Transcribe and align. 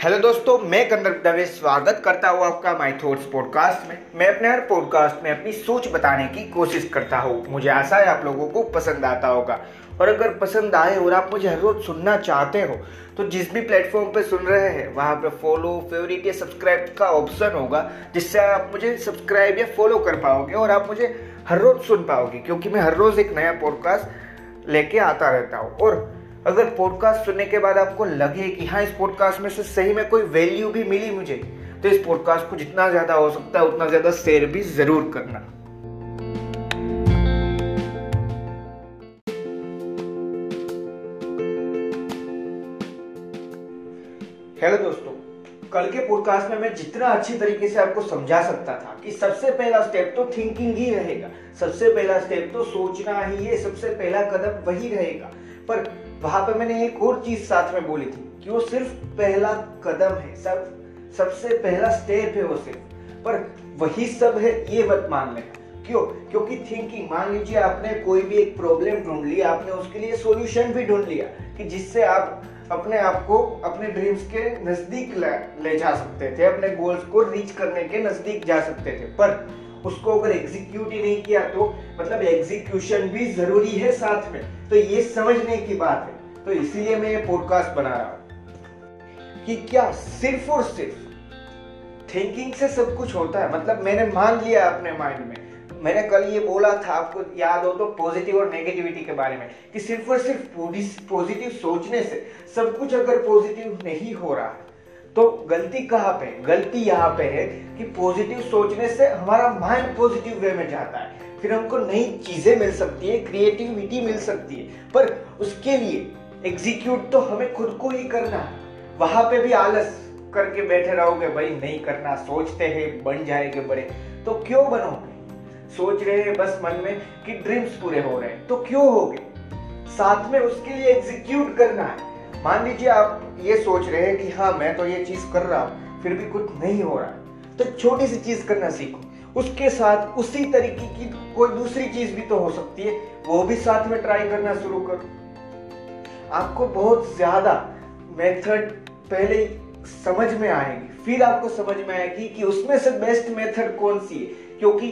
Hello 0.00 0.18
दोस्तों, 0.18 0.56
मैं 0.60 0.88
कंदर 0.88 1.12
दवे 1.24 1.44
स्वागत 1.46 2.00
करता 2.04 2.28
हूँ 2.28 2.44
आपका 2.44 2.72
माई 2.74 2.92
थॉट्स 3.02 3.24
पॉडकास्ट 3.32 3.88
में। 3.88 3.96
मैं 4.14 4.26
अपने 4.26 4.48
हर 4.48 4.60
पॉडकास्ट 4.60 5.22
में 5.24 5.30
अपनी 5.30 5.52
सोच 5.52 5.88
बताने 5.92 6.26
की 6.26 6.44
कोशिश 6.50 6.88
करता 6.94 7.18
हूँ। 7.18 7.44
मुझे 7.48 7.68
आशा 7.68 7.96
है 7.96 8.06
आप 8.06 8.24
लोगों 8.24 8.46
को 8.48 8.62
पसंद 8.70 9.04
आता 9.04 9.28
होगा। 9.28 9.58
और 10.00 10.08
अगर 10.08 10.32
पसंद 10.34 10.74
आए 10.74 10.96
और 10.96 11.14
आप 11.14 11.28
मुझे 11.32 11.48
हर 11.48 11.58
रोज 11.58 11.82
सुनना 11.84 12.16
चाहते 12.18 12.62
हो 12.62 12.76
तो 13.16 13.28
जिस 13.28 13.52
भी 13.54 13.60
प्लेटफॉर्म 13.60 14.06
पे 14.12 14.22
सुन 14.22 14.46
रहे 14.46 14.68
हैं, 14.68 14.94
वहाँ 14.94 15.16
पे 15.16 15.28
फॉलो 15.42 15.78
फेवरेट 15.90 16.26
या 16.26 16.32
सब्सक्राइब 16.34 16.86
का 16.98 17.10
ऑप्शन 17.10 17.50
होगा, 17.50 17.90
जिससे 18.14 18.38
आप 18.38 18.70
मुझे 18.72 18.96
सब्सक्राइब 18.98 19.58
या 19.58 19.66
फॉलो 19.76 19.98
कर 19.98 20.16
पाओगे 20.16 20.54
और 20.54 20.70
आप 20.70 20.86
मुझे 20.88 21.14
हर 21.48 21.58
रोज 21.58 21.82
सुन 21.82 22.04
पाओगे, 22.04 22.38
क्योंकि 22.38 22.68
मैं 22.68 22.80
हर 22.80 22.96
रोज 22.96 23.18
एक 23.18 23.36
नया 23.36 23.52
पॉडकास्ट 23.60 24.68
लेके 24.68 24.98
आता 25.00 25.30
रहता 25.30 25.56
हूँ। 25.56 25.76
और 25.76 26.19
अगर 26.46 26.64
पॉडकास्ट 26.76 27.24
सुनने 27.26 27.44
के 27.44 27.58
बाद 27.58 27.78
आपको 27.78 28.04
लगे 28.04 28.48
कि 28.48 28.66
हाँ 28.66 28.82
इस 28.82 28.90
पॉडकास्ट 28.98 29.40
में 29.40 29.48
से 29.50 29.62
सही 29.62 29.92
में 29.94 30.08
कोई 30.08 30.22
वैल्यू 30.34 30.68
भी 30.72 30.84
मिली 30.84 31.10
मुझे 31.10 31.34
तो 31.82 31.88
इस 31.88 32.04
पॉडकास्ट 32.04 32.48
को 32.50 32.56
जितना 32.56 32.88
ज़्यादा 32.90 33.14
हो 33.14 33.30
सकता 33.30 33.60
है, 33.60 33.66
उतना 33.66 33.86
ज़्यादा 33.86 34.10
शेयर 34.12 34.46
भी 34.46 34.62
ज़रूर 34.62 35.10
करना। 35.14 35.38
हेलो 44.62 44.78
दोस्तों, 44.78 45.12
कल 45.72 45.90
के 45.90 46.06
पॉडकास्ट 46.08 46.50
में 46.50 46.58
मैं 46.58 46.74
जितना 46.74 47.08
अच्छी 47.08 47.38
तरीके 47.38 47.68
से 47.68 47.80
आपको 47.80 48.02
समझा 48.02 48.42
सकता 48.42 48.78
था 48.78 48.98
कि 49.04 49.12
सबसे 49.12 49.50
पहला 49.50 49.86
स्टेप 49.86 50.12
तो 50.16 50.30
थिंकिंग 50.36 50.74
ही 50.76 50.90
रहेगा, 50.94 51.28
सबसे 51.60 51.94
पहला 51.94 52.18
स्टेप 52.20 52.50
तो 52.52 52.64
सोचना 52.66 53.20
ही 53.20 53.44
है, 53.44 53.62
सबसे 53.62 53.88
पहला 53.90 54.22
कदम 54.30 54.70
वही 54.70 54.94
रहेगा। 54.94 55.32
पर 55.68 55.84
वहाँ 56.20 56.46
पे 56.46 56.58
मैंने 56.58 56.84
एक 56.84 57.02
और 57.02 57.22
चीज़ 57.26 57.40
साथ 57.40 57.74
में 57.74 57.88
बोली 57.88 58.06
थी 58.06 58.40
कि 58.44 58.50
वो 58.50 58.60
सिर्फ़ 58.60 58.88
पहला 58.88 59.52
कदम 59.84 60.14
है, 60.14 60.36
सब, 60.36 60.78
सबसे 61.18 61.48
पहला 61.48 61.90
स्टेप 61.90 62.36
है 62.36 62.42
वो 62.42 62.56
सिर्फ़। 62.56 62.78
पर 63.24 63.54
वही 63.76 64.06
सब 64.06 64.38
है, 64.38 64.76
ये 64.76 64.82
मत 64.82 65.08
मान 65.10 65.34
लेना। 65.34 65.82
क्यों? 65.86 66.00
क्योंकि 66.00 66.56
थिंकिंग 66.56 67.10
मान 67.10 67.32
लीजिए 67.32 67.58
आपने 67.58 67.94
कोई 67.94 68.22
भी 68.22 68.34
एक 68.34 68.56
प्रॉब्लम 68.56 68.94
ढूंढ 68.96 69.26
लिया, 69.26 69.50
आपने 69.50 69.72
उसके 69.72 69.98
लिए 69.98 70.16
सॉल्यूशन 70.16 70.62
भी 70.62 70.86
ढूंढ 70.86 71.08
लिया 71.08 71.56
कि 71.56 71.64
जिससे 71.64 72.02
आप 72.02 72.42
अपने 72.70 72.98
आप 72.98 73.26
को 73.26 73.60
अपने 73.64 73.88
ड्रीम्स 73.88 74.22
के 74.22 74.64
नज़दीक 74.64 75.16
ले 75.62 75.78
जा 75.78 75.94
सकते 75.94 76.36
थे, 76.38 76.44
अपने 76.44 76.76
गोल्स 76.76 77.04
को 77.04 77.22
रीच 77.22 77.50
करने 77.50 77.84
के 77.84 77.98
नज़दीक 77.98 78.44
जा 78.44 78.60
सकते 78.60 78.90
थे। 78.90 79.04
पर 79.04 79.50
उसको 79.86 80.18
अगर 80.18 80.30
एग्जीक्यूट 80.30 80.92
ही 80.92 81.02
नहीं 81.02 81.22
किया 81.22 81.40
तो 81.48 81.74
मतलब 82.00 82.22
एग्जीक्यूशन 82.22 83.08
भी 83.08 83.26
ज़रूरी 83.32 83.70
है 83.70 83.92
साथ 83.92 84.30
में। 84.32 84.42
तो 84.70 84.76
ये 84.76 85.02
समझने 85.02 85.56
की 85.56 85.74
बात 85.74 86.08
है। 86.08 86.44
तो 86.44 86.52
इसीलिए 86.52 86.96
मैं 86.96 87.10
ये 87.10 87.26
पॉडकास्ट 87.26 87.76
बना 87.76 87.88
रहा 87.88 88.10
हूँ 88.10 89.44
कि 89.46 89.56
क्या 89.56 89.90
सिर्फ़ 89.92 90.50
और 90.50 90.62
सिर्फ़ 90.62 92.14
थिंकिंग 92.14 92.52
से 92.52 92.68
सब 92.68 92.96
कुछ 92.96 93.14
होता 93.14 93.40
है? 93.40 93.52
मतलब 93.54 93.82
मैंने 93.84 94.06
मान 94.06 94.40
लिया 94.44 94.68
अपने 94.70 94.92
माइंड 94.92 95.26
में। 95.26 95.36
मैंने 95.82 96.02
कल 96.02 96.24
ये 96.24 96.40
बोला 96.40 96.72
था, 96.76 96.92
आपको 96.92 97.22
याद 97.36 97.64
हो 97.64 97.72
तो 97.72 97.84
पॉजिटिव 97.98 98.36
और 98.36 98.50
नेगेटिविटी 98.52 99.04
के 99.04 99.12
बारे 99.12 99.36
में, 99.36 99.50
कि 99.72 99.80
सिर्फ़ 99.80 100.10
और 100.10 100.18
सिर्फ़ 100.18 100.56
पॉजिटिव 101.10 101.50
सोचने 101.50 102.02
से 102.02 102.26
सब 102.54 102.78
कुछ 102.78 102.94
अगर 102.94 103.18
पॉजिटिव 103.18 103.78
नहीं 103.84 104.14
हो 104.14 104.34
रहा 104.34 104.46
है 104.46 104.69
तो 105.16 105.46
गलती 105.50 105.86
कहाँ 105.86 106.12
पे 106.12 106.42
गलती 106.42 106.78
यहाँ 106.78 107.08
पे 107.08 107.24
है 107.24 107.46
कि 107.78 107.84
पॉजिटिव 107.84 108.40
सोचने 108.40 108.88
से 108.88 109.06
हमारा 109.06 109.48
माइंड 109.52 109.96
पॉजिटिव 109.96 110.38
वे 110.38 110.52
में 110.52 110.68
जाता 110.70 110.98
है। 110.98 111.38
फिर 111.42 111.52
हमको 111.52 111.78
नई 111.78 112.22
चीज़ें 112.26 112.56
मिल 112.56 112.72
सकती 112.72 113.08
है 113.08 113.18
क्रिएटिविटी 113.18 114.00
मिल 114.00 114.18
सकती 114.18 114.54
है। 114.54 114.92
पर 114.94 115.28
उसके 115.40 115.76
लिए 115.76 116.12
एग्जीक्यूट 116.46 117.10
तो 117.10 117.18
हमें 117.18 117.54
खुद 117.54 117.78
को 117.80 117.90
ही 117.90 118.04
करना 118.04 118.36
है। 118.36 118.58
वहाँ 118.98 119.22
पे 119.22 119.42
भी 119.42 119.52
आलस 119.52 120.10
करके 120.34 120.62
बैठे 120.62 120.92
रहोगे, 120.92 121.28
भाई, 121.28 121.50
नहीं 121.50 121.78
करना, 121.80 122.14
सोचते 122.14 122.64
हैं, 122.64 123.04
बन 123.04 123.24
जाएँगे 123.24 123.60
बड़े। 123.60 123.82
तो 124.26 124.44
क्यों 124.46 124.70
बनोगे? 124.70 125.10
सोच 125.76 126.02
रहे 126.02 126.22
हैं 126.22 126.36
बस 126.36 126.60
मन 126.64 126.80
में 126.84 126.98
कि 127.26 127.32
ड्रीम्स 127.32 127.70
पूरे 127.70 128.00
हो 128.00 128.20
रहे 128.20 128.30
हैं। 128.30 128.46
तो 128.46 128.56
क्यों 128.56 128.92
हो 128.92 129.06
गए 129.06 129.18
साथ 129.88 130.32
में 130.32 130.40
उसके 130.40 130.74
लिए 130.74 130.86
एग्जीक्यूट 130.86 131.56
करना 131.56 131.82
है। 131.82 132.10
मान 132.44 132.64
लीजिए 132.64 132.88
आप 132.88 133.36
ये 133.40 133.56
सोच 133.56 133.88
रहे 133.88 134.00
हैं 134.02 134.16
कि 134.16 134.30
हाँ 134.30 134.52
मैं 134.52 134.76
तो 134.76 134.86
ये 134.86 135.04
चीज़ 135.04 135.32
कर 135.32 135.42
रहा 135.42 135.60
हूँ, 135.60 136.02
फिर 136.02 136.14
भी 136.14 136.26
कुछ 136.30 136.42
नहीं 136.60 136.82
हो 136.82 136.98
रहा। 136.98 137.10
तो 137.58 137.64
छोटी 137.64 138.06
सी 138.06 138.16
चीज़ 138.16 138.46
करना 138.46 138.70
सीखो। 138.70 139.00
उसके 139.40 139.70
साथ 139.70 140.18
उसी 140.18 140.44
तरीके 140.44 140.86
की 140.86 141.34
कोई 141.34 141.48
दूसरी 141.48 141.88
चीज़ 141.88 142.14
भी 142.14 142.22
तो 142.22 142.38
हो 142.38 142.50
सकती 142.50 142.82
है। 142.82 142.92
वो 143.26 143.42
भी 143.42 143.56
साथ 143.56 143.88
में 143.88 144.02
ट्राई 144.02 144.28
करना 144.28 144.54
शुरू 144.54 144.80
करो। 144.80 145.08
आपको 146.32 146.66
बहुत 146.66 147.16
ज़्यादा 147.16 147.54
मेथड 148.18 148.70
पहले 149.10 149.46
समझ 150.04 150.32
में 150.34 150.48
आएगी। 150.48 151.02
फिर 151.04 151.22
आपको 151.22 151.48
समझ 151.48 151.76
में 151.76 151.94
आएगी 151.94 152.28
कि 152.28 152.42
उसमें 152.42 152.78
से 152.78 152.90
बेस्ट 152.90 153.28
मेथड 153.28 153.78
कौन 153.78 153.98
सी 153.98 154.18
है। 154.18 154.58
क्योंकि 154.58 154.90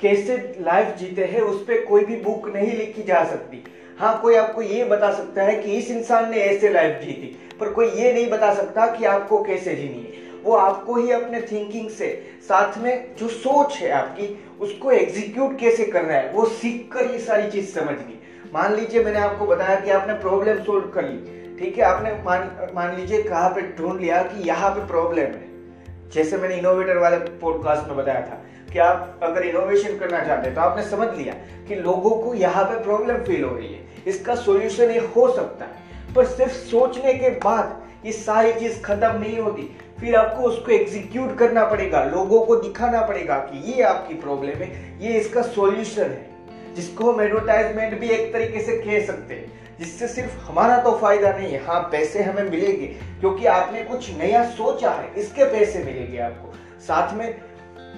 कैसे 0.00 0.56
लाइफ 0.60 0.96
जीते 0.96 1.24
हैं, 1.24 1.40
उस 1.40 1.62
पर 1.62 1.84
कोई 1.84 2.04
भी 2.04 2.16
बुक 2.16 2.48
नहीं 2.48 2.72
लिखी 2.72 3.02
जा 3.02 3.24
सकती। 3.24 3.64
हाँ 3.98 4.20
कोई 4.20 4.34
आपको 4.34 4.62
ये 4.62 4.84
बता 4.84 5.10
सकता 5.12 5.42
है 5.42 5.54
कि 5.56 5.72
इस 5.72 5.90
इंसान 5.90 6.30
ने 6.30 6.36
ऐसे 6.36 6.68
लाइफ 6.68 7.00
जीती 7.04 7.56
पर 7.60 7.72
कोई 7.72 7.86
ये 7.86 8.12
नहीं 8.12 8.28
बता 8.30 8.52
सकता 8.54 8.86
कि 8.86 9.04
आपको 9.04 9.42
कैसे 9.42 9.74
जीनी 9.74 10.02
है। 10.02 10.42
वो 10.42 10.56
आपको 10.56 10.96
ही 10.96 11.10
अपने 11.10 11.40
थिंकिंग 11.42 11.88
से, 11.90 12.08
साथ 12.42 12.78
में 12.78 13.16
जो 13.16 13.28
सोच 13.28 13.76
है 13.76 13.90
आपकी, 13.90 14.44
उसको 14.60 14.90
एग्जीक्यूट 14.90 15.58
कैसे 15.58 15.84
करना 15.84 16.12
है, 16.12 16.30
वो 16.32 16.44
सीख 16.44 16.88
कर 16.92 17.10
ये 17.10 17.18
सारी 17.18 17.50
चीज़ 17.50 17.74
समझनी 17.74 18.20
मान 18.54 18.74
लीजिए 18.74 19.04
मैंने 19.04 19.18
आपको 19.18 19.46
बताया 19.46 19.80
कि 19.80 19.90
आपने 19.90 20.14
प्रॉब्लम 20.14 20.62
सोल्व 20.62 20.86
कर 20.88 21.04
ली, 21.04 21.56
ठीक 21.58 21.78
है? 21.78 21.84
आपने 21.84 22.12
मान 22.24 22.70
मान 22.74 22.96
लीजिए 22.96 23.22
कहाँ 23.22 23.50
पे 23.50 23.62
ढूंढ 23.76 24.00
लिया 24.00 24.22
कि 24.22 24.48
यहाँ 24.48 24.70
पे 24.70 24.86
प्रॉब्लम 24.86 25.18
है। 25.18 26.10
जैसे 26.10 26.36
मैंने 26.36 26.56
इनोवेटर 26.56 26.96
वाले 26.96 27.16
पॉडकास्ट 27.16 27.88
में 27.88 27.96
बताया 27.96 28.20
था 28.20 28.42
कि 28.72 28.78
आप 28.78 29.20
अगर 29.22 29.42
इनोवेशन 29.42 29.98
करना 29.98 30.24
चाहते 30.24 30.46
हैं 30.46 30.54
तो 30.54 30.60
आपने 30.60 30.82
समझ 30.82 31.08
लिया 31.18 31.34
कि 31.68 31.74
लोगों 31.74 32.10
को 32.10 32.34
यहाँ 32.34 32.64
पे 32.64 32.82
प्रॉब्लम 32.84 33.16
फील 33.16 33.44
हो 33.44 33.56
रही 33.56 33.72
है। 33.74 33.80
इसका 34.06 34.34
सॉल्यूशन 34.34 34.90
ये 34.90 34.98
हो 34.98 35.32
सकता 35.36 35.64
है। 35.64 36.14
पर 36.14 36.26
सिर्फ़ 36.26 36.52
सोचने 36.52 37.14
के 37.14 37.30
बाद 37.30 37.82
ये 38.06 38.12
सारी 38.12 38.52
चीज़ 38.52 38.80
खत्म 38.82 39.20
नहीं 39.20 39.38
होती। 39.38 39.76
फिर 40.00 40.16
आपको 40.16 40.42
उसको 40.42 40.72
एग्जीक्यूट 40.72 41.38
करना 41.38 41.64
पड़ेगा, 41.64 42.04
लोगों 42.04 42.40
को 42.40 42.56
दिखाना 42.56 43.00
पड़ेगा 43.00 43.36
कि 43.36 43.72
ये 43.72 43.82
आपकी 43.82 44.14
प्रॉब्लम 44.14 44.50
है, 44.50 44.98
ये 45.04 45.18
इसका 45.18 45.42
सोल्यूशन 45.42 46.02
है। 46.02 46.74
जिसको 46.74 47.12
हम 47.12 47.20
एडवर्टाइजमेंट 47.20 48.00
भी 48.00 48.08
एक 48.08 48.32
तरीके 48.32 48.60
से 48.60 48.76
कह 48.76 49.06
सकते 49.06 49.34
हैं। 49.34 49.76
जिससे 49.78 50.08
सिर्फ़ 50.08 50.38
हमारा 50.38 50.76
तो 50.78 50.92
फ़ायदा 50.92 51.32
नहीं 51.32 51.52
है। 51.52 51.64
हाँ 51.64 51.80
पैसे 51.92 52.22
हमें 52.22 52.42
मिलेंगे, 52.42 52.86
क्योंकि 53.20 53.46
आपने 53.46 53.82
कुछ 53.82 54.18
नया 54.18 54.44
सोचा 54.44 54.90
है, 54.90 55.12
इसके 55.16 55.44
पैसे 55.44 55.78
मिलेंगे 55.78 56.18
आपको। 56.18 56.54
साथ 56.80 57.14
में 57.14 57.40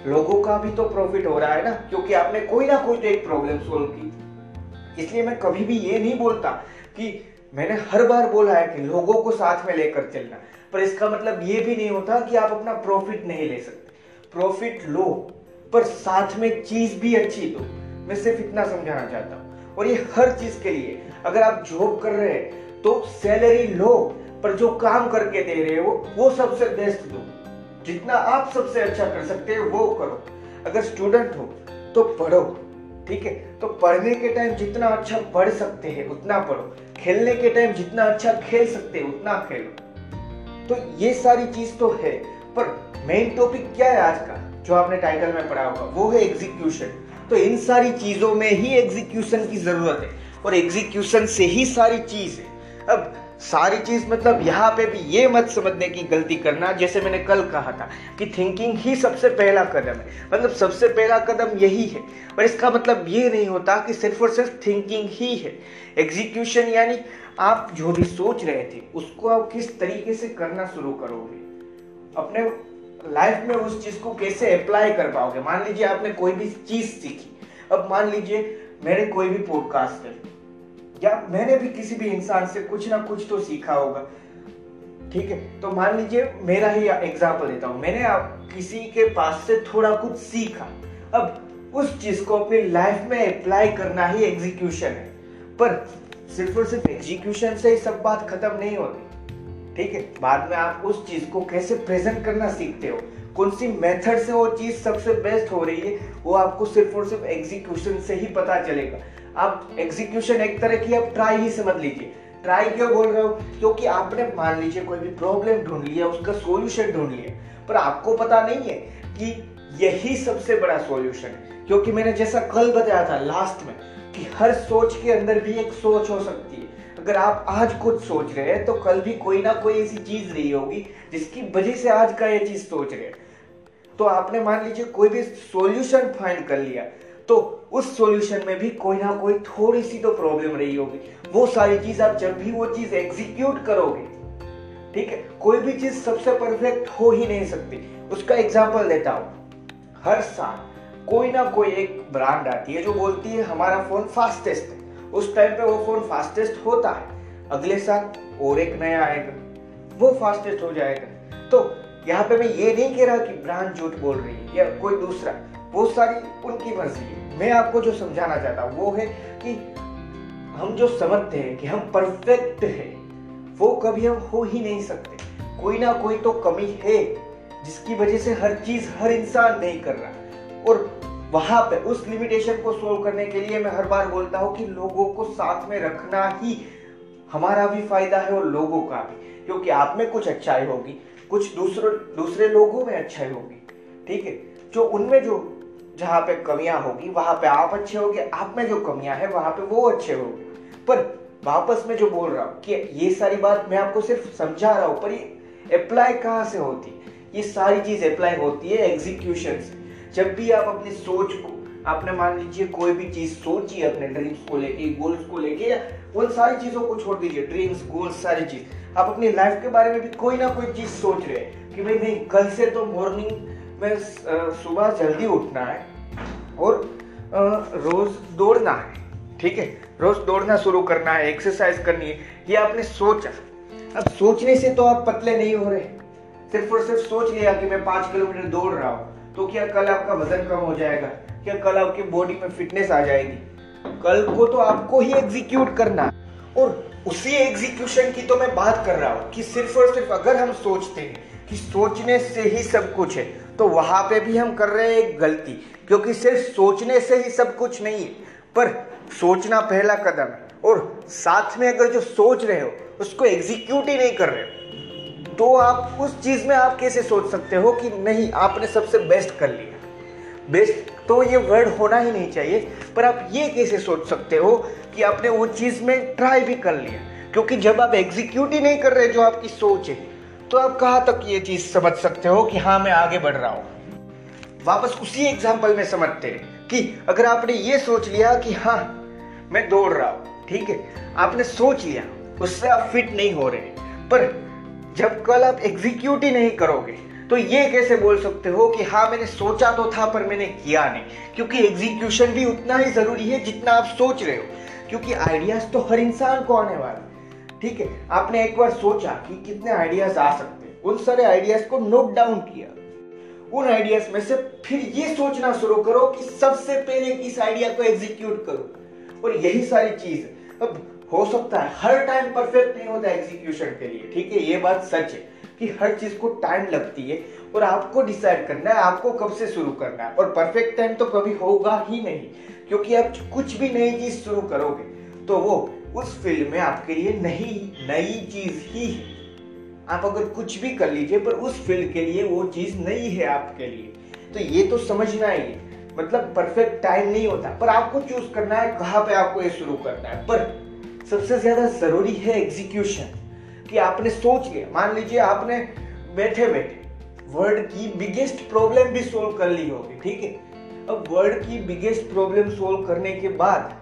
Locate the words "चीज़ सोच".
132.38-132.92, 220.72-221.26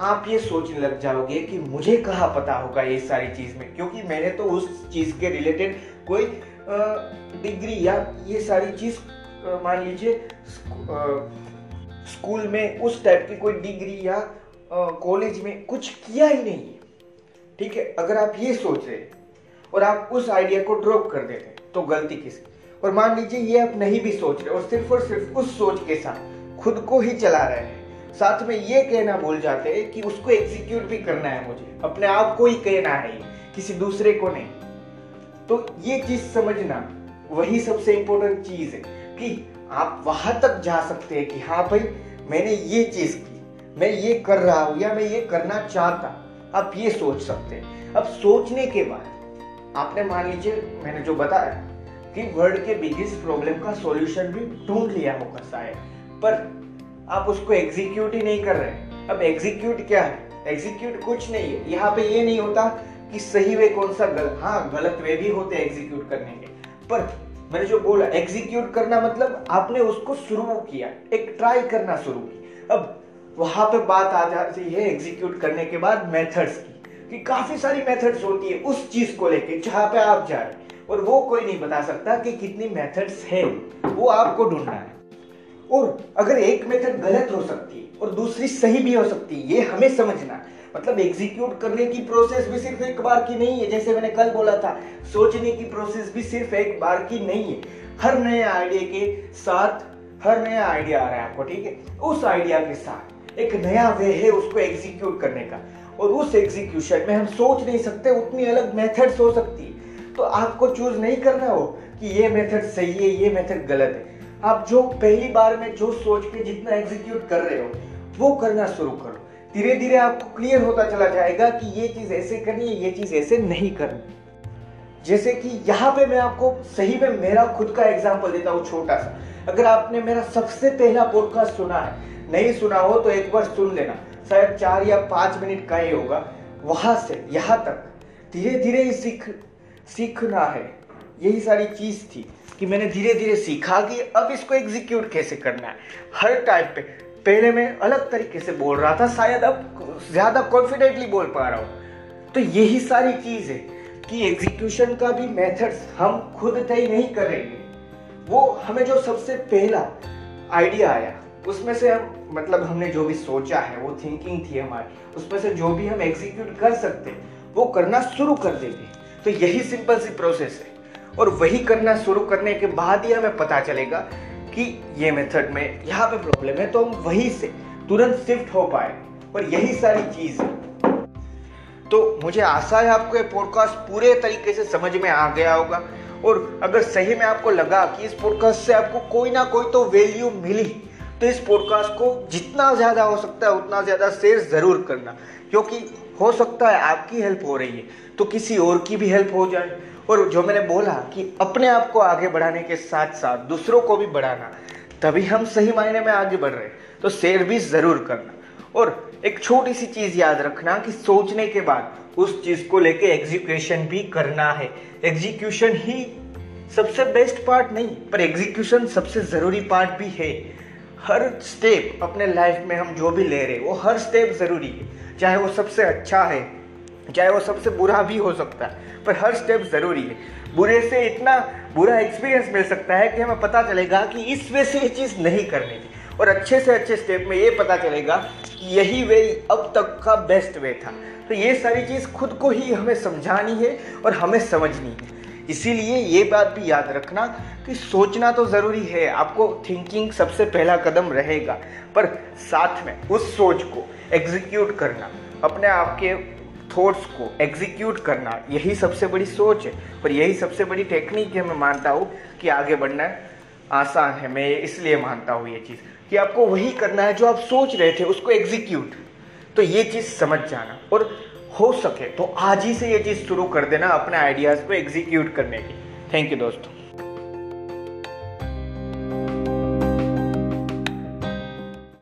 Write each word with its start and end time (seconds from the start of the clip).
आप 0.00 0.24
ये 0.28 0.38
सोचने 0.38 0.78
लग 0.78 0.98
जाओगे 1.00 1.40
कि 1.40 1.58
मुझे 1.58 1.96
कहाँ 1.96 2.28
पता 2.34 2.54
होगा 2.54 2.82
ये 2.82 2.98
सारी 3.00 3.26
चीज़ 3.26 3.56
में? 3.58 3.74
क्योंकि 3.76 4.02
मैंने 4.02 4.30
तो 4.30 4.44
उस 4.44 4.88
चीज़ 4.92 5.12
के 5.20 5.28
रिलेटेड 5.30 5.76
कोई 6.08 6.24
डिग्री 7.42 7.86
या 7.86 7.94
ये 8.26 8.40
सारी 8.40 8.72
चीज़ 8.72 8.98
मान 9.64 9.84
लीजिए 9.84 10.28
स्कूल 12.12 12.48
में 12.48 12.78
उस 12.80 13.02
टाइप 13.04 13.26
की 13.30 13.36
कोई 13.36 13.52
डिग्री 13.52 14.00
या 14.06 14.18
कॉलेज 14.72 15.42
में 15.44 15.64
कुछ 15.64 15.88
किया 15.88 16.26
ही 16.26 16.42
नहीं। 16.42 16.74
ठीक 17.58 17.76
है? 17.76 17.84
अगर 17.98 18.16
आप 18.16 18.34
ये 18.38 18.54
सोच 18.54 18.86
रहे 18.86 18.98
और 19.72 19.82
आप 19.82 20.08
उस 20.12 20.28
आइडिया 20.30 20.62
को 20.62 20.74
ड्रॉप 20.74 21.08
कर 21.12 21.18
देते 21.18 21.44
हैं 21.44 21.72
तो 21.74 21.82
गलती 21.84 22.16
किसकी? 22.16 22.52
और 22.82 22.92
मान 22.92 23.16
लीजिए 23.16 23.40
ये 23.40 23.58
आप 23.58 23.72
नहीं 23.76 24.00
भी 24.00 24.12
सोच 24.12 24.42
रहे 24.42 24.54
और 24.54 24.68
सिर्फ़ 24.70 24.92
और 24.92 25.00
सिर्फ़ 25.00 25.38
उस 25.38 25.56
सोच 25.58 25.80
के 25.86 25.94
साथ 25.94 26.60
खुद 26.62 26.84
को 26.88 27.00
ही 27.00 27.10
चला 27.10 27.46
रहे 27.48 27.60
हैं। 27.60 27.83
साथ 28.14 28.42
में 28.42 28.56
ये 28.56 28.82
कहना 28.82 29.16
भूल 29.16 29.40
जाते 29.40 29.74
हैं 29.74 29.90
कि 29.92 30.02
उसको 30.02 30.30
एग्जीक्यूट 30.30 30.82
भी 30.82 30.98
करना 30.98 31.28
है 31.28 31.48
मुझे। 31.48 31.78
अपने 31.84 32.06
आप 32.06 32.36
को 32.36 32.46
ही 32.46 32.54
कहना 32.54 32.94
है, 32.94 33.10
किसी 33.54 33.74
दूसरे 33.74 34.12
को 34.12 34.28
नहीं। 34.28 34.46
तो 35.48 35.66
ये 35.80 35.98
चीज़ 36.02 36.22
समझना, 36.22 36.90
वही 37.30 37.60
सबसे 37.60 37.92
इंपॉर्टेंट 37.92 38.42
चीज़ 38.42 38.74
है 38.74 38.80
कि 39.16 39.54
आप 39.70 40.02
वहाँ 40.06 40.40
तक 40.40 40.60
जा 40.60 40.80
सकते 40.80 41.14
हैं 41.14 41.28
कि 41.28 41.40
हाँ 41.40 41.68
भाई, 41.68 41.80
मैंने 42.30 42.52
ये 42.54 42.84
चीज़ 42.84 43.16
की, 43.16 43.40
मैं 43.80 43.90
ये 43.90 44.18
कर 44.18 44.38
रहा 44.38 44.62
हूँ 44.64 44.80
या 44.80 44.94
मैं 44.94 45.02
ये 45.02 45.20
करना 45.20 45.68
चाहता। 45.68 46.20
आप 46.54 46.72
ये 46.76 46.90
सोच 46.90 47.22
सकते 47.22 47.54
हैं। 47.54 47.92
अब 47.92 48.04
सोचने 48.04 48.66
के 48.66 48.84
बाद, 48.84 49.06
आपने 49.76 50.04
मान 50.04 50.30
लीजिए, 50.30 50.80
मैंने 50.84 51.00
जो 51.00 51.14
बताया 51.14 51.54
कि 52.14 52.22
वर्ल्ड 52.34 52.64
के 52.66 52.74
बिगेस्ट 52.74 53.14
प्रॉब्लम 53.14 53.52
का 53.52 53.72
सॉल्यूशन 53.74 54.22
भी 54.22 54.66
ढूंढ 54.66 54.90
लिया 54.90 55.12
होगा 55.12 55.40
शायद। 55.50 55.76
पर 56.22 56.63
आप 57.08 57.28
उसको 57.28 57.52
एग्जीक्यूट 57.52 58.14
ही 58.14 58.22
नहीं 58.22 58.42
कर 58.44 58.56
रहे 58.56 59.08
अब 59.08 59.22
एग्जीक्यूट 59.22 59.86
क्या 59.88 60.02
है? 60.02 60.18
एग्जीक्यूट 60.46 61.00
कुछ 61.04 61.30
नहीं 61.30 61.52
है। 61.52 61.70
यहाँ 61.70 61.90
पे 61.96 62.02
ये 62.08 62.24
नहीं 62.24 62.38
होता 62.38 62.66
कि 63.12 63.18
सही 63.18 63.56
वे 63.56 63.68
कौन 63.68 63.92
सा 63.94 64.06
गलत 64.06 64.38
हाँ 64.42 64.70
गलत 64.74 64.98
वे 65.02 65.16
भी 65.16 65.28
होते 65.28 65.56
एग्जीक्यूट 65.56 66.08
करने 66.10 66.32
के। 66.32 66.46
पर 66.88 67.02
मैंने 67.52 67.66
जो 67.66 67.80
बोला 67.80 68.06
एग्जीक्यूट 68.18 68.72
करना 68.74 69.00
मतलब 69.00 69.44
आपने 69.50 69.80
उसको 69.80 70.14
शुरू 70.14 70.42
किया, 70.42 70.88
एक 71.12 71.34
ट्राई 71.38 71.62
करना 71.62 71.96
शुरू 71.96 72.20
की। 72.20 72.66
अब 72.70 73.02
वहाँ 73.38 73.66
पे 73.66 73.78
बात 73.86 74.14
आ 74.14 74.28
जाती 74.30 74.64
है 74.64 74.88
एग्जीक्यूट 74.90 75.38
करने 75.40 75.64
के 75.64 75.78
बाद 75.78 76.08
मेथड्स 76.12 76.56
की, 76.58 76.72
कि 77.10 77.22
काफ़ी 77.24 77.58
सारी 77.58 77.82
मेथड्स 77.82 78.24
होती 78.24 78.48
है 78.48 78.58
उस 78.62 78.90
चीज़ 78.92 79.16
को 79.16 79.28
लेके 79.28 79.60
जहाँ 79.60 79.86
पे 79.86 79.98
आप 79.98 80.26
जा 80.28 80.38
रहे 80.38 80.82
और 80.90 81.00
वो 81.00 81.20
कोई 81.20 81.40
नहीं 81.40 81.60
बता 81.60 81.82
सकता 81.82 82.16
कि 82.16 82.32
कितनी 82.32 82.68
मेथड्स 82.74 83.24
है 83.24 83.44
वो 83.44 84.08
आपको 84.08 84.44
ढूंढना 84.44 84.72
है। 84.72 84.92
और 85.72 86.04
अगर 86.16 86.38
एक 86.38 86.66
मेथड 86.66 87.02
गलत 87.02 87.28
हो 87.36 87.42
सकती 87.42 87.78
है 87.78 87.98
और 88.02 88.10
दूसरी 88.10 88.48
सही 88.48 88.78
भी 88.78 88.94
हो 88.94 89.04
सकती 89.04 89.34
है, 89.34 89.48
ये 89.48 89.60
हमें 89.60 89.96
समझना। 89.96 90.46
मतलब 90.76 91.00
एग्जीक्यूट 91.00 91.60
करने 91.60 91.86
की 91.86 92.02
प्रोसेस 92.02 92.48
भी 92.48 92.58
सिर्फ़ 92.58 92.82
एक 92.82 93.00
बार 93.00 93.22
की 93.22 93.38
नहीं 93.38 93.60
है, 93.60 93.70
जैसे 93.70 93.94
मैंने 93.94 94.08
कल 94.08 94.30
बोला 94.30 94.56
था, 94.56 94.80
सोचने 95.12 95.52
की 95.52 95.64
प्रोसेस 95.64 96.12
भी 96.14 96.22
सिर्फ़ 96.22 96.54
एक 96.54 96.80
बार 96.80 96.96
की 96.96 97.26
नहीं 97.26 97.44
है। 97.44 97.60
हर 98.00 98.18
नए 98.18 98.42
आइडिया 98.42 98.82
के 98.82 99.32
साथ, 99.32 99.80
हर 100.26 100.48
नया 100.48 100.66
आइडिया 100.66 101.00
आ 101.00 101.04
रहा 101.04 101.14
है 101.14 101.22
आपको, 101.22 101.42
ठीक 101.42 101.66
है? 101.66 101.98
उस 101.98 102.24
आइडिया 102.24 102.58
के 102.58 102.74
साथ, 102.74 103.38
एक 103.38 103.54
नया 103.54 103.90
वे 103.90 104.12
है 104.12 104.30
उसको 104.30 104.58
एग्जीक्यूट 104.58 105.20
करने 105.20 105.40
का। 105.40 105.60
और 106.00 106.08
उस 106.08 106.34
एग्जीक्यूशन 106.34 107.04
में 107.08 107.14
हम 107.14 107.26
सोच 107.26 107.66
नहीं 107.66 107.78
सकते, 107.78 108.10
उतनी 108.10 108.44
अलग 108.46 108.74
मेथड्स 108.74 109.20
हो 109.20 109.32
सकती 109.32 109.64
है। 109.64 109.74
तो 110.14 110.22
आपको 110.22 110.68
चूज़ 110.68 110.98
नहीं 110.98 111.16
करना 111.16 111.46
हो 111.46 111.78
कि 112.00 112.06
ये 112.06 112.28
मेथड 112.28 112.64
सही 112.64 112.92
है, 112.92 113.08
ये 113.08 113.30
मेथड 113.30 113.66
गलत 113.66 113.88
है। 113.88 114.13
आप 114.44 114.66
जो 114.68 114.82
पहली 114.82 115.28
बार 115.28 115.56
में 115.56 115.74
जो 115.76 115.92
सोच 115.92 116.24
के 116.24 116.44
जितना 116.44 116.70
एग्जीक्यूट 116.70 117.28
कर 117.28 117.40
रहे 117.40 117.62
हो, 117.62 117.70
वो 118.18 118.34
करना 118.34 118.66
शुरू 118.66 118.90
करो। 118.90 119.20
धीरे 119.54 119.74
धीरे 119.74 119.96
आपको 119.96 120.36
क्लियर 120.36 120.62
होता 120.62 120.90
चला 120.90 121.08
जाएगा 121.08 121.48
कि 121.50 121.80
ये 121.80 121.88
चीज़ 121.88 122.12
ऐसे 122.12 122.38
करनी 122.38 122.68
है, 122.68 122.74
ये 122.74 122.90
चीज़ 122.90 123.14
ऐसे 123.14 123.38
नहीं 123.38 123.70
करनी। 123.70 124.14
जैसे 125.06 125.32
कि 125.34 125.48
यहाँ 125.68 125.92
पे 125.92 126.06
मैं 126.06 126.18
आपको 126.18 126.62
सही 126.76 126.98
में 127.02 127.08
मेरा 127.20 127.46
खुद 127.46 127.74
का 127.76 127.84
एग्ज़ाम्पल 127.84 128.32
देता 128.32 128.50
हूँ 128.50 128.64
छोटा 128.64 128.96
सा। 128.98 129.18
अगर 129.48 129.64
आपने 129.64 130.00
मेरा 130.02 130.22
सबसे 130.22 130.70
पहला 130.70 131.04
पॉडकास्ट 131.04 131.54
सुना 131.54 131.78
है, 131.78 131.96
नहीं 132.32 132.52
सुना 132.52 132.78
हो 132.78 133.00
तो 133.00 133.10
एक 133.10 133.32
बार 133.32 133.44
सुन 133.44 133.74
लेना। 133.74 133.94
शायद 134.28 134.56
चार 134.56 134.86
या 134.88 134.96
पाँच 134.96 135.42
मिनट 135.42 135.68
का 135.68 135.76
ही 135.76 135.90
होगा। 135.90 136.24
वहाँ 136.62 136.96
से, 137.08 137.26
यहाँ 137.30 137.58
तक। 137.64 137.84
धीरे 138.32 138.58
धीरे 138.58 138.82
ही 138.82 138.92
सीख, 138.92 139.28
सीखना 139.96 140.44
है। 140.44 140.64
यही 141.22 141.40
सारी 141.40 141.64
चीज़ 141.64 142.04
थी। 142.04 142.26
कि 142.58 142.66
मैंने 142.66 142.86
धीरे 142.86 143.14
धीरे 143.14 143.36
सीखा 143.36 143.80
कि 143.80 144.00
अब 144.16 144.30
इसको 144.30 144.54
एग्जीक्यूट 144.54 145.10
कैसे 145.12 145.36
करना 145.36 145.68
है। 145.68 145.76
हर 146.14 146.34
टाइप 146.42 146.72
पे, 146.76 146.80
पहले 146.80 147.50
मैं 147.52 147.66
अलग 147.78 148.10
तरीके 148.10 148.40
से 148.40 148.52
बोल 148.54 148.78
रहा 148.78 148.94
था, 148.96 149.08
शायद 149.08 149.44
अब 149.44 150.00
ज़्यादा 150.10 150.40
कॉन्फिडेंटली 150.50 151.06
बोल 151.06 151.26
पा 151.34 151.48
रहा 151.48 151.60
हूँ। 151.60 152.32
तो 152.34 152.40
यही 152.40 152.80
सारी 152.80 153.12
चीज़ 153.14 153.50
है 153.52 153.58
कि 154.08 154.26
एग्जीक्यूशन 154.28 154.94
का 154.94 155.10
भी 155.10 155.26
मेथड्स 155.30 155.82
हम 155.98 156.18
खुद 156.38 156.64
तय 156.68 156.86
नहीं 156.88 157.08
करेंगे 157.14 157.62
वो 158.28 158.40
हमें 158.64 158.84
जो 158.84 159.00
सबसे 159.02 159.36
पहला 159.36 159.86
आइडिया 160.52 160.90
आया, 160.90 161.14
उसमें 161.46 161.74
से 161.74 161.90
हम 161.90 162.28
मतलब 162.32 162.62
हमने 162.62 162.88
जो 162.88 163.04
भी 163.04 163.14
सोचा 163.14 163.58
है, 163.58 163.76
वो 163.76 163.98
थिंकिंग 164.04 164.40
थी 164.44 164.58
हमारी, 164.58 164.94
उसमें 165.16 165.38
से 165.40 165.54
जो 165.54 165.68
भी 165.68 165.86
हम 165.86 166.02
एग्जीक्यूट 166.02 166.58
कर 166.58 166.74
सकते 166.76 167.10
वो 167.54 167.64
करना 167.66 168.00
शुरू 168.08 168.34
कर 168.36 168.54
देंगे 168.54 168.86
तो 169.24 169.30
यही 169.32 169.60
सिंपल 169.62 169.98
सी 169.98 170.14
प्रोसेस 170.14 170.60
है। 170.62 170.73
और 171.18 171.28
वही 171.40 171.58
करना 171.64 171.96
शुरू 171.96 172.20
करने 172.26 172.54
के 172.54 172.66
बाद 172.74 173.04
ही 173.04 173.12
हमें 173.12 173.36
पता 173.36 173.60
चलेगा 173.60 173.98
कि 174.54 174.62
ये 174.98 175.10
मेथड 175.10 175.52
में 175.54 175.84
यहाँ 175.86 176.08
पे 176.08 176.16
प्रॉब्लम 176.18 176.60
है 176.60 176.70
तो 176.70 176.84
हम 176.84 177.02
वही 177.02 177.28
से 177.30 177.46
तुरंत 177.88 178.24
शिफ्ट 178.26 178.54
हो 178.54 178.62
पाए 178.66 178.94
और 179.34 179.44
यही 179.44 179.74
सारी 179.74 180.02
चीज़ 180.12 180.40
है। 180.42 180.48
तो 181.90 182.20
मुझे 182.22 182.40
आशा 182.40 182.78
है 182.78 182.88
आपको 182.88 183.16
ये 183.16 183.22
पॉडकास्ट 183.22 183.74
पूरे 183.90 184.14
तरीके 184.20 184.52
से 184.52 184.64
समझ 184.64 184.94
में 184.96 185.08
आ 185.10 185.28
गया 185.34 185.54
होगा 185.54 185.82
और 186.24 186.60
अगर 186.62 186.82
सही 186.82 187.14
में 187.14 187.24
आपको 187.26 187.50
लगा 187.50 187.84
कि 187.86 188.04
इस 188.04 188.12
पॉडकास्ट 188.12 188.60
से 188.60 188.72
आपको 188.72 189.00
कोई 189.12 189.30
ना 189.30 189.44
कोई 189.44 189.70
तो 189.72 189.84
वैल्यू 189.84 190.30
मिली 190.30 190.64
तो 191.20 191.26
इस 191.26 191.38
पॉडकास्ट 191.38 191.90
को 191.92 192.06
जितना 192.32 192.74
ज़्यादा 192.74 193.02
हो 193.02 193.16
सकता 193.16 193.46
है 193.46 193.52
उतना 193.54 193.80
ज़्यादा 193.82 194.08
शेयर 194.10 194.40
ज़रूर 194.50 194.84
करना, 194.88 195.16
क्योंकि 195.50 195.76
हो 196.20 196.30
सकता 196.32 196.68
है 196.68 196.80
आपकी 196.82 197.20
हेल्प 197.22 197.42
हो 197.46 197.56
रही 197.56 197.70
है 197.70 197.84
तो 198.18 198.24
किसी 198.24 198.56
और 198.58 198.78
की 198.88 198.96
भी 198.96 199.08
हेल्प 199.10 199.30
हो 199.34 199.46
जाए। 199.50 199.78
और 200.10 200.28
जो 200.28 200.42
मैंने 200.42 200.60
बोला 200.60 200.92
कि 200.92 201.38
अपने 201.40 201.68
आप 201.68 201.90
को 201.90 201.98
आगे 201.98 202.28
बढ़ाने 202.28 202.60
के 202.60 202.76
साथ 202.76 203.06
साथ 203.06 203.38
दूसरों 203.38 203.80
को 203.80 203.96
भी 203.96 204.06
बढ़ाना, 204.06 204.52
तभी 205.02 205.22
हम 205.22 205.44
सही 205.44 205.72
मायने 205.72 206.00
में 206.00 206.12
आगे 206.12 206.36
बढ़ 206.36 206.50
रहे 206.50 206.64
हैं। 206.64 206.72
तो 207.02 207.08
शेयर 207.08 207.44
भी 207.44 207.58
ज़रूर 207.58 208.04
करना। 208.08 208.32
और 208.74 209.12
एक 209.24 209.42
छोटी 209.42 209.74
सी 209.74 209.86
चीज़ 209.86 210.18
याद 210.18 210.40
रखना 210.40 210.78
कि 210.78 210.92
सोचने 210.92 211.46
के 211.48 211.60
बाद 211.60 211.98
उस 212.16 212.44
चीज़ 212.44 212.68
को 212.68 212.78
लेके 212.78 213.06
एग्जीक्यूशन 213.06 213.76
भी 213.76 214.02
करना 214.02 214.50
है। 214.52 214.70
एग्जीक्यूशन 215.04 215.72
ही 215.74 216.06
सबसे 216.76 217.04
बेस्ट 217.04 217.44
पार्ट 217.46 217.72
नहीं, 217.72 217.88
पर 217.88 218.20
एग्जीक्यूशन 218.20 218.86
सबसे 218.86 219.20
ज़रूरी 219.20 219.60
पार्ट 219.60 219.90
भी 219.90 220.08
है। 220.08 220.54
हर 221.00 221.40
स्टेप 221.42 221.98
अपने 222.02 222.26
लाइफ 222.26 222.64
में 222.66 222.76
हम 222.76 222.94
जो 222.94 223.10
भी 223.10 223.24
ले 223.24 223.44
रहे 223.44 223.56
हैं, 223.56 223.64
वो 223.64 223.74
हर 223.74 223.98
स्टेप 223.98 224.32
ज़रूरी 224.32 224.68
है। 224.68 225.18
चाहे 225.18 225.36
वो 225.36 225.48
सबसे 225.48 225.82
अच्छा 225.82 226.22
है 226.22 226.63
चाहे 227.10 227.30
वो 227.30 227.40
सबसे 227.40 227.70
बुरा 227.70 228.02
भी 228.02 228.16
हो 228.16 228.32
सकता 228.32 228.66
है, 228.66 229.04
पर 229.06 229.16
हर 229.16 229.34
स्टेप 229.34 229.62
ज़रूरी 229.72 230.02
है। 230.02 230.16
बुरे 230.56 230.80
से 230.90 231.06
इतना 231.06 231.38
बुरा 231.74 231.98
एक्सपीरियंस 231.98 232.48
मिल 232.52 232.62
सकता 232.64 232.96
है 232.96 233.08
कि 233.08 233.20
हमें 233.22 233.40
पता 233.40 233.62
चलेगा 233.62 234.04
कि 234.06 234.22
इस 234.24 234.50
वे 234.52 234.64
से 234.64 234.80
ये 234.80 234.88
चीज़ 234.88 235.18
नहीं 235.18 235.44
करनी 235.46 235.78
थी। 235.78 236.18
और 236.20 236.28
अच्छे 236.28 236.60
से 236.60 236.72
अच्छे 236.72 236.96
स्टेप 236.96 237.26
में 237.28 237.36
ये 237.36 237.50
पता 237.50 237.76
चलेगा 237.76 238.16
कि 238.46 238.76
यही 238.76 239.02
वे 239.04 239.46
अब 239.50 239.72
तक 239.74 240.00
का 240.04 240.14
बेस्ट 240.26 240.58
वे 240.58 240.72
था। 240.84 240.92
तो 241.28 241.34
ये 241.34 241.54
सारी 241.54 241.82
चीज़ 241.82 242.06
खुद 242.08 242.32
को 242.32 242.50
ही 242.50 242.72
हमें 242.72 242.94
समझानी 242.94 243.64
है 243.64 243.78
और 244.06 244.14
हमें 244.14 244.38
समझनी 244.40 244.90
है। 244.90 245.12
इसीलिए 245.50 245.96
ये 245.96 246.22
बात 246.24 246.46
भी 246.48 246.70
याद 246.70 246.92
रखना 246.92 247.26
कि 247.66 247.74
सोचना 247.74 248.30
तो 248.32 248.44
ज़रूरी 248.46 248.84
है, 248.84 249.06
आपको 249.08 249.62
थिंकिंग 249.68 250.12
सबसे 250.12 250.44
पहला 250.44 250.76
कदम 250.76 251.12
रहेगा। 251.12 251.58
पर 251.94 252.06
साथ 252.40 252.84
में 252.86 253.08
उस 253.08 253.36
सोच 253.36 253.62
को 253.64 253.86
एग्जीक्यूट 254.12 254.76
करना, 254.78 255.10
अपने 255.44 255.68
आप 255.68 255.96
के 256.00 256.14
थॉट्स 256.76 257.04
को 257.08 257.30
एग्जीक्यूट 257.40 257.98
करना, 258.04 258.40
यही 258.50 258.74
सबसे 258.74 259.06
बड़ी 259.06 259.26
सोच 259.26 259.66
है। 259.66 259.72
और 260.04 260.12
यही 260.12 260.34
सबसे 260.34 260.64
बड़ी 260.64 260.84
टेक्निक 260.84 261.34
है 261.36 261.42
मैं 261.42 261.56
मानता 261.56 261.90
हूँ 261.90 262.10
कि 262.40 262.48
आगे 262.50 262.76
बढ़ना 262.76 263.10
आसान 263.72 264.18
है। 264.20 264.28
मैं 264.28 264.48
इसलिए 264.50 264.96
मानता 264.96 265.32
हूँ 265.32 265.48
ये 265.48 265.64
चीज़ 265.68 265.78
कि 266.10 266.16
आपको 266.16 266.46
वही 266.46 266.70
करना 266.72 267.02
है 267.02 267.14
जो 267.14 267.26
आप 267.26 267.38
सोच 267.40 267.74
रहे 267.76 267.92
थे, 267.92 268.04
उसको 268.04 268.30
एग्जीक्यूट 268.30 268.94
तो 269.56 269.62
ये 269.62 269.84
चीज़ 269.84 270.06
समझ 270.08 270.38
जाना। 270.40 270.78
और 270.92 271.08
हो 271.60 271.72
सके 271.74 272.08
तो 272.10 272.24
आज 272.24 272.64
ही 272.64 272.74
से 272.74 272.92
ये 272.92 272.98
चीज़ 272.98 273.26
शुरू 273.26 273.44
कर 273.48 273.64
देना 273.64 273.88
अपने 273.88 274.16
आइडियाज़ 274.16 274.60
को 274.60 274.72
एग्जीक्यूट 274.72 275.34
करने 275.34 275.58
की। 275.58 275.74
थैंक 276.14 276.32
यू 276.32 276.38
दोस्तों। 276.38 276.83